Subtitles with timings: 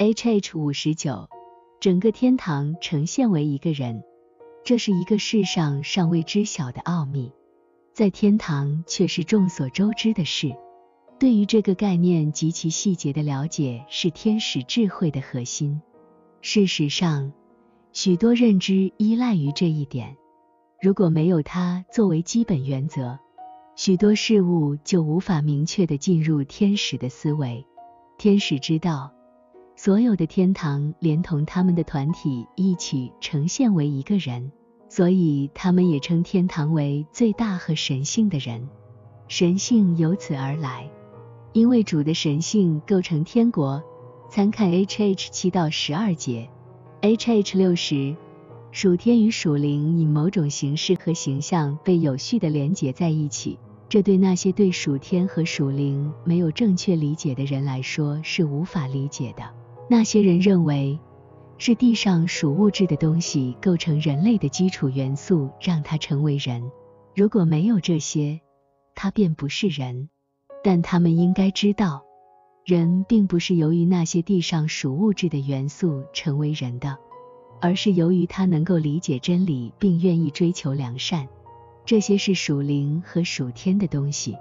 [0.00, 1.28] H H 五十九，
[1.80, 4.04] 整个天堂呈现为一个人，
[4.62, 7.32] 这是一个世上尚未知晓的奥秘，
[7.94, 10.54] 在天堂却是众所周知的事。
[11.18, 15.82] 对于这个概念及其细节的了解，是天使智慧的核心。
[16.42, 17.32] 事实上，
[17.92, 20.16] 许多认知依赖于这一点。
[20.80, 23.18] 如果没有它作为基本原则，
[23.74, 27.66] 许多事物就无法明确的进入天使的思维。
[28.16, 29.17] 天使知道。
[29.80, 34.50] 所有的天堂连同他们的团体一起呈现为一个人，
[34.88, 38.68] 所以他们也称天堂为最大和神性的人。
[39.28, 40.90] 神性由此而来，
[41.52, 43.80] 因为主的神性构成天国。
[44.28, 46.50] 参看 H H 七到十二节
[47.02, 48.16] ，H H 六十，
[48.72, 53.56] 属天与属灵以某种形式和形象被有序的连结在一起。
[53.88, 59.44] 这对那些对属天和属灵没有正确理解的人来说是无法理解的。
[59.90, 60.98] 那些人认为
[61.56, 66.70] 是地上属物质的东西构成人类的基础元素，让他成为人。
[67.16, 68.40] 如果没有这些，
[68.94, 70.08] 他便不是人。
[70.62, 72.02] 但他们应该知道，
[72.64, 76.98] 人并不是由于那些地上属物质的元素成为人的，
[77.60, 81.26] 而是由于他能够理解真理并愿意追求良善。
[81.86, 84.36] 这些是属灵和属天的东西，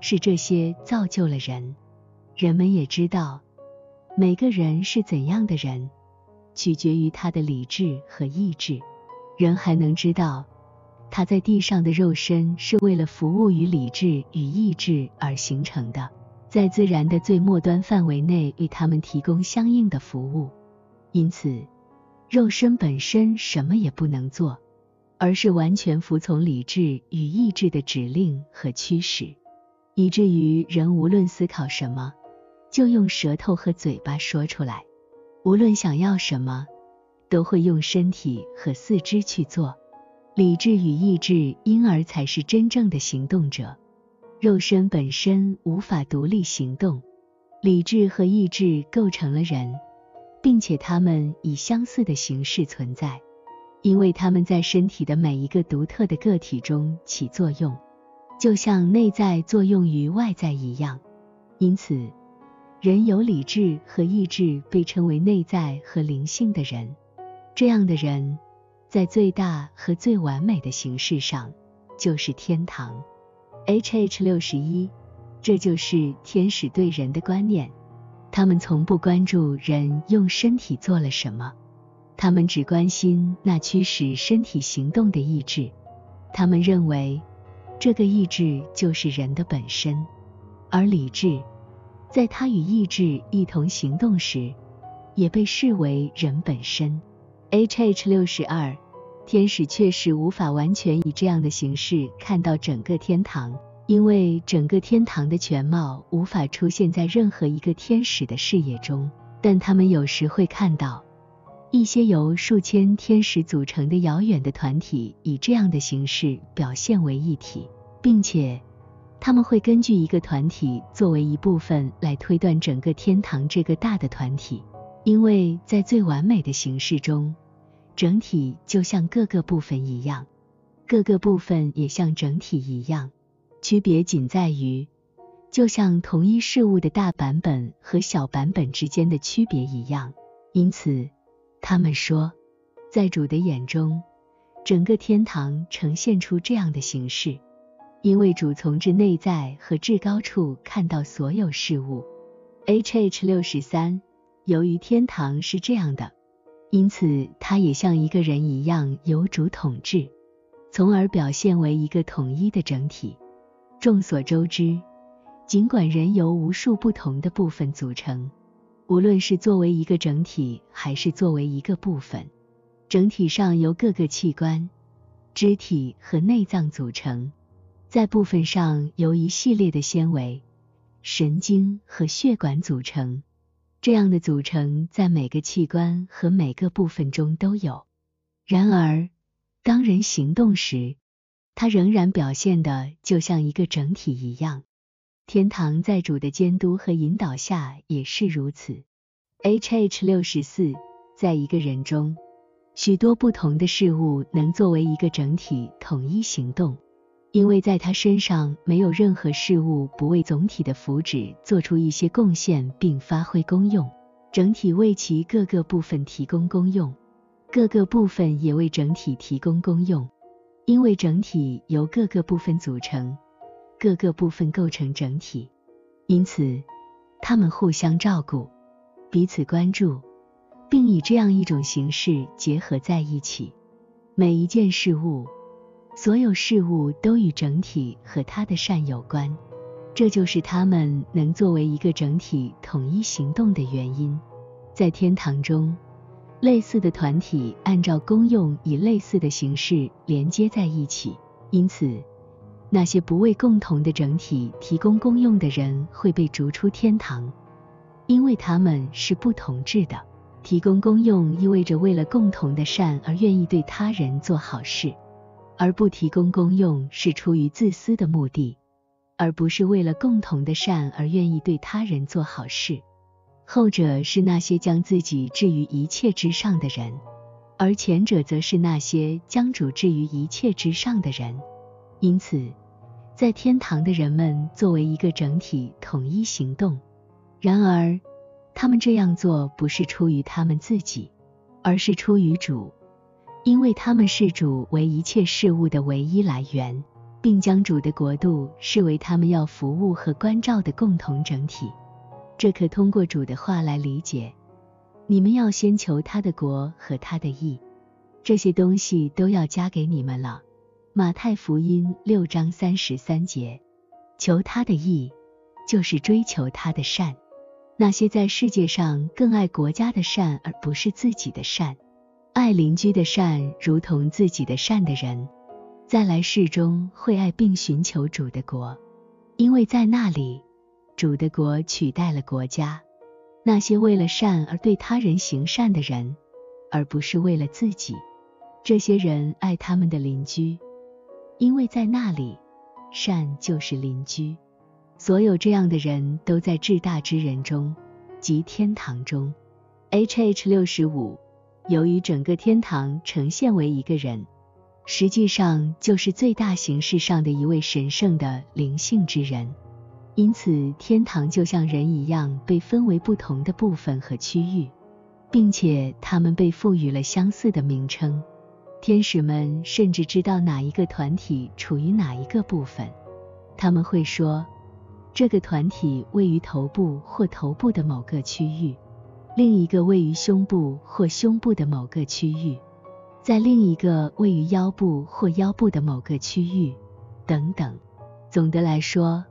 [0.00, 1.74] 是这些造就了人。
[2.36, 3.40] 人们也知道。
[4.16, 5.90] 每个人是怎样的人，
[6.54, 8.78] 取决于他的理智和意志。
[9.36, 10.44] 人还能知道，
[11.10, 16.08] 他在地上的肉身是为了服务于理智与意志而形成的，
[16.48, 20.48] 在自然的最末端范围内为他们提供相应的服务。
[21.10, 21.66] 因此，
[22.30, 24.56] 肉身本身什么也不能做，
[25.18, 29.34] 而是完全服从理智与意志的指令和驱使，
[29.96, 32.12] 以至于人无论思考什么。
[32.74, 34.82] 就用舌头和嘴巴说出来，
[35.44, 36.66] 无论想要什么，
[37.28, 39.76] 都会用身体和四肢去做。
[40.34, 43.76] 理智与意志因而才是真正的行动者。
[44.40, 47.00] 肉身本身无法独立行动，
[47.62, 49.72] 理智和意志构成了人，
[50.42, 53.20] 并且他们以相似的形式存在，
[53.82, 57.78] 因为他们在身体的每一个独特的个体中起作用，
[58.40, 60.98] 就像内在作用于外在一样。
[61.58, 62.10] 因此。
[62.84, 66.94] 人有理智和意志，被称为内在和灵性的人。
[67.54, 68.38] 这样的人，
[68.90, 71.50] 在最大和最完美的形式上，
[71.98, 73.02] 就是天堂。
[73.64, 74.90] H H 六十一，
[75.40, 77.70] 这就是天使对人的观念。
[78.30, 81.54] 他们从不关注人用身体做了什么，
[82.18, 85.70] 他们只关心那驱使身体行动的意志。
[86.34, 87.18] 他们认为，
[87.80, 90.04] 这个意志就是人的本身，
[90.68, 91.40] 而理智。
[92.14, 94.54] 在他与意志一同行动时，
[95.16, 97.02] 也被视为人本身。
[97.50, 98.76] H H 六十二，
[99.26, 103.58] 天使确实无法完全以这样的形式看到整个天堂，
[103.88, 109.10] 因为整个天堂的全貌无法出现在任何一个天使的视野中。
[109.42, 111.02] 但他们有时会看到
[111.72, 117.66] 一些由数千天使组成的遥远的团体以这样的形式表现为一体，
[118.00, 118.60] 并且。
[119.24, 124.62] 他们会根据一个团体作为一部分来推断整个天堂这个大的团体，
[125.02, 127.34] 因为在最完美的形式中，
[127.96, 130.26] 整体就像各个部分一样，
[130.86, 133.12] 各个部分也像整体一样，
[133.62, 134.88] 区别仅在于，
[135.50, 140.12] 就像同一事物的大版本和小版本之间的区别一样。
[140.52, 141.08] 因此，
[141.62, 142.30] 他们说，
[142.92, 144.02] 在主的眼中，
[144.66, 147.38] 整个天堂呈现出这样的形式。
[148.04, 152.04] 因为主从至内在和至高处看到所有事物。
[152.66, 154.02] H H 六十三，
[154.44, 156.12] 由于天堂是这样的，
[156.68, 160.10] 因此它也像一个人一样由主统治，
[160.70, 163.16] 从而表现为一个统一的整体。
[163.80, 164.78] 众所周知，
[165.46, 168.30] 尽管人由无数不同的部分组成，
[168.86, 172.28] 无论是作为一个整体还是作为一个部分，
[172.86, 174.68] 整体上由各个器官、
[175.32, 177.32] 肢体和内脏组成。
[177.94, 180.42] 在部分上由一系列的纤维、
[181.02, 183.22] 神经和血管组成，
[183.80, 187.86] 这样的组成在每个器官和每个部分中都有。
[188.44, 189.10] 然而，
[189.62, 190.96] 当人行动时，
[191.54, 194.64] 它仍然表现的就像一个整体一样。
[195.28, 198.82] 天堂在主的监督和引导下也是如此。
[199.44, 200.72] H H 六十四，
[201.16, 202.16] 在一个人中，
[202.74, 206.76] 许多不同的事物能作为一个整体统一行动。
[207.34, 213.90] 因为在他身上没有任何事物不为总体的福祉做出一些贡献并发挥功用，
[214.30, 216.94] 整体为其各个部分提供功用，
[217.50, 220.08] 各个部分也为整体提供功用。
[220.64, 223.18] 因为整体由各个部分组成，
[223.80, 225.50] 各个部分构成整体，
[226.06, 226.62] 因此
[227.20, 228.48] 他们互相照顾，
[229.10, 230.00] 彼此关注，
[230.70, 233.52] 并以这样一种形式结合在一起。
[234.14, 235.26] 每一件事物，
[235.94, 239.36] 所有事物都与整体和它的善有关，
[239.94, 244.18] 这就是他们能作为一个整体统一行动的原因。
[244.72, 245.76] 在天堂中。
[246.40, 251.16] 类似的团体按照功用以类似的形式连接在一起，
[251.48, 252.02] 因此
[252.68, 257.32] 那些不为共同的整体提供功用的人会被逐出天堂，
[258.06, 259.98] 因为他们是不同质的。
[260.42, 264.92] 提供功用意味着为了共同的善而愿意对他人做好事，
[265.56, 268.56] 而不提供功用是出于自私的目的，
[269.16, 272.80] 而不是为了共同的善而愿意对他人做好事。
[273.46, 276.92] 后者是那些将自己置于一切之上的人，
[277.58, 281.38] 而前者则是那些将主置于一切之上的人。
[282.00, 282.52] 因此，
[283.14, 286.80] 在天堂的人们作为一个整体统一行动。
[287.40, 288.00] 然而，
[288.54, 291.10] 他们这样做不是出于他们自己，
[291.62, 292.72] 而是出于主，
[293.44, 296.82] 因为他们视主为一切事物的唯一来源，
[297.20, 301.70] 并将主的国度视为他们要服务和关照的共同整体。
[302.38, 304.32] 这可通过主的话来理解。
[305.06, 307.60] 你们要先求他的国和他的义，
[308.22, 310.40] 这些东西都要加给你们了。
[310.94, 313.60] 马太福音六章三十三节。
[314.16, 315.12] 求他的义，
[315.68, 317.14] 就是追求他的善。
[317.76, 321.76] 那些在世界上更爱国家的善而不是自己的善，
[322.34, 325.28] 爱邻居的善如同自己的善的人，
[325.86, 328.76] 在来世中会爱并寻求主的国，
[329.36, 330.42] 因为在那里。
[330.96, 332.82] 主的国取代了国家，
[333.44, 336.16] 那些为了善而对他人行善的人，
[336.72, 337.94] 而不是为了自己。
[338.64, 340.58] 这些人爱他们的邻居，
[341.38, 342.36] 因为在那里，
[342.92, 344.36] 善就是邻居。
[344.98, 347.74] 所有这样的人都在至大之人中，
[348.18, 349.32] 即天堂中。
[349.90, 351.16] H H 六十五，
[351.66, 354.26] 由于整个天堂呈现为一个人，
[354.84, 359.54] 实际上就是最大形式上的一位神圣的灵性之人。
[360.14, 364.68] 因此，天堂就像人一样被分为不同的部分和区域，
[365.30, 368.22] 并且他们被赋予了相似的名称。
[368.82, 372.86] 天使们甚至知道哪一个团体处于哪一个部分。
[373.56, 374.44] 他们会说，
[375.14, 378.76] 这个团体位于头部或头部的某个区域，
[379.36, 382.56] 另一个位于胸部或胸部的某个区域，
[383.20, 386.72] 在另一个位于腰部或腰部的某个区域，
[387.26, 387.76] 等等。
[388.30, 389.24] 总的来说。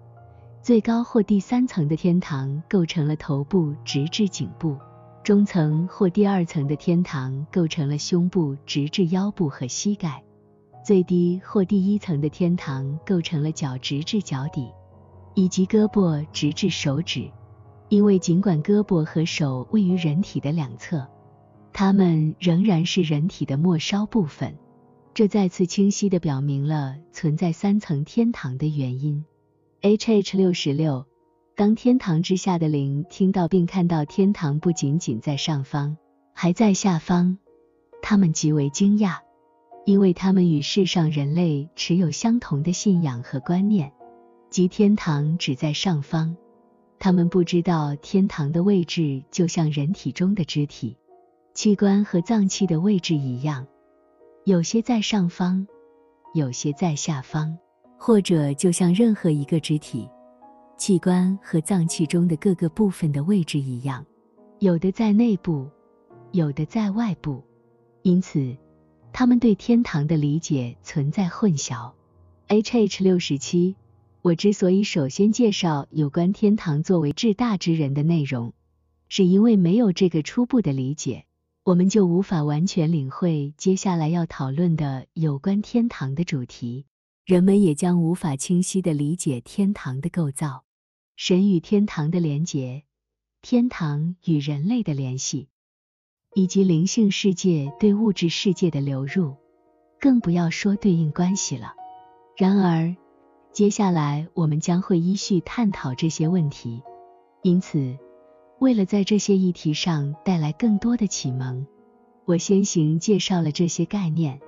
[0.61, 4.77] 最高或第三层的天堂构成了头部直至颈部，
[5.21, 10.23] 中层或第二层的天堂构成了胸部直至腰部和膝盖，
[10.81, 14.69] 最低或第一层的天堂构成了脚直至脚底，
[15.33, 17.29] 以及胳膊直至手指。
[17.89, 21.07] 因为尽管胳膊和手位于人体的两侧，
[21.71, 24.57] 它们仍然是人体的末梢部分。
[25.13, 29.23] 这再次清晰地表明了存在三层天堂的原因。
[29.81, 31.05] H H 六十六，
[31.55, 35.97] 当天堂之下的灵听到并看到天堂不仅仅在上方，
[36.33, 37.37] 还在下方，
[38.01, 39.17] 他们极为惊讶，
[39.85, 43.93] 因为他们与世上人类持有相同的信仰和观念，
[44.49, 46.35] 即天堂只在上方。
[47.03, 50.95] 他们不知道天堂的位置就像人体中的肢体、
[51.53, 53.67] 器官和脏器的位置一样，
[54.45, 55.67] 有些在上方，
[56.33, 57.57] 有些在下方。
[57.97, 60.09] 或者就像任何一个肢体、
[60.77, 64.05] 器官和脏器中的各个部分的位置一样，
[64.59, 65.69] 有的在内部，
[66.31, 67.43] 有的在外部，
[68.03, 68.55] 因此
[69.11, 71.91] 他们对天堂的理解存在混淆。
[72.47, 73.75] H H 六十七，
[74.23, 78.53] 我之所以首先介绍有关天堂作为至大之人的内容，
[79.09, 81.25] 是因为没有这个初步的理解，
[81.65, 86.85] 我们就无法完全领会接下来要讨论的有关天堂的主题。
[87.25, 90.63] 人们也将无法清晰地理解天堂的构造、
[91.17, 92.83] 神与天堂的连结、
[93.41, 95.49] 天堂与人类的联系，
[96.33, 99.35] 以及灵性世界对物质世界的流入，
[99.99, 101.73] 更不要说对应关系了。
[102.37, 102.95] 然而，
[103.53, 106.81] 接下来我们将会依序探讨这些问题。
[107.43, 107.95] 因此，
[108.57, 111.67] 为了在这些议题上带来更多的启蒙，
[112.25, 114.41] 我先行介绍了这些概念。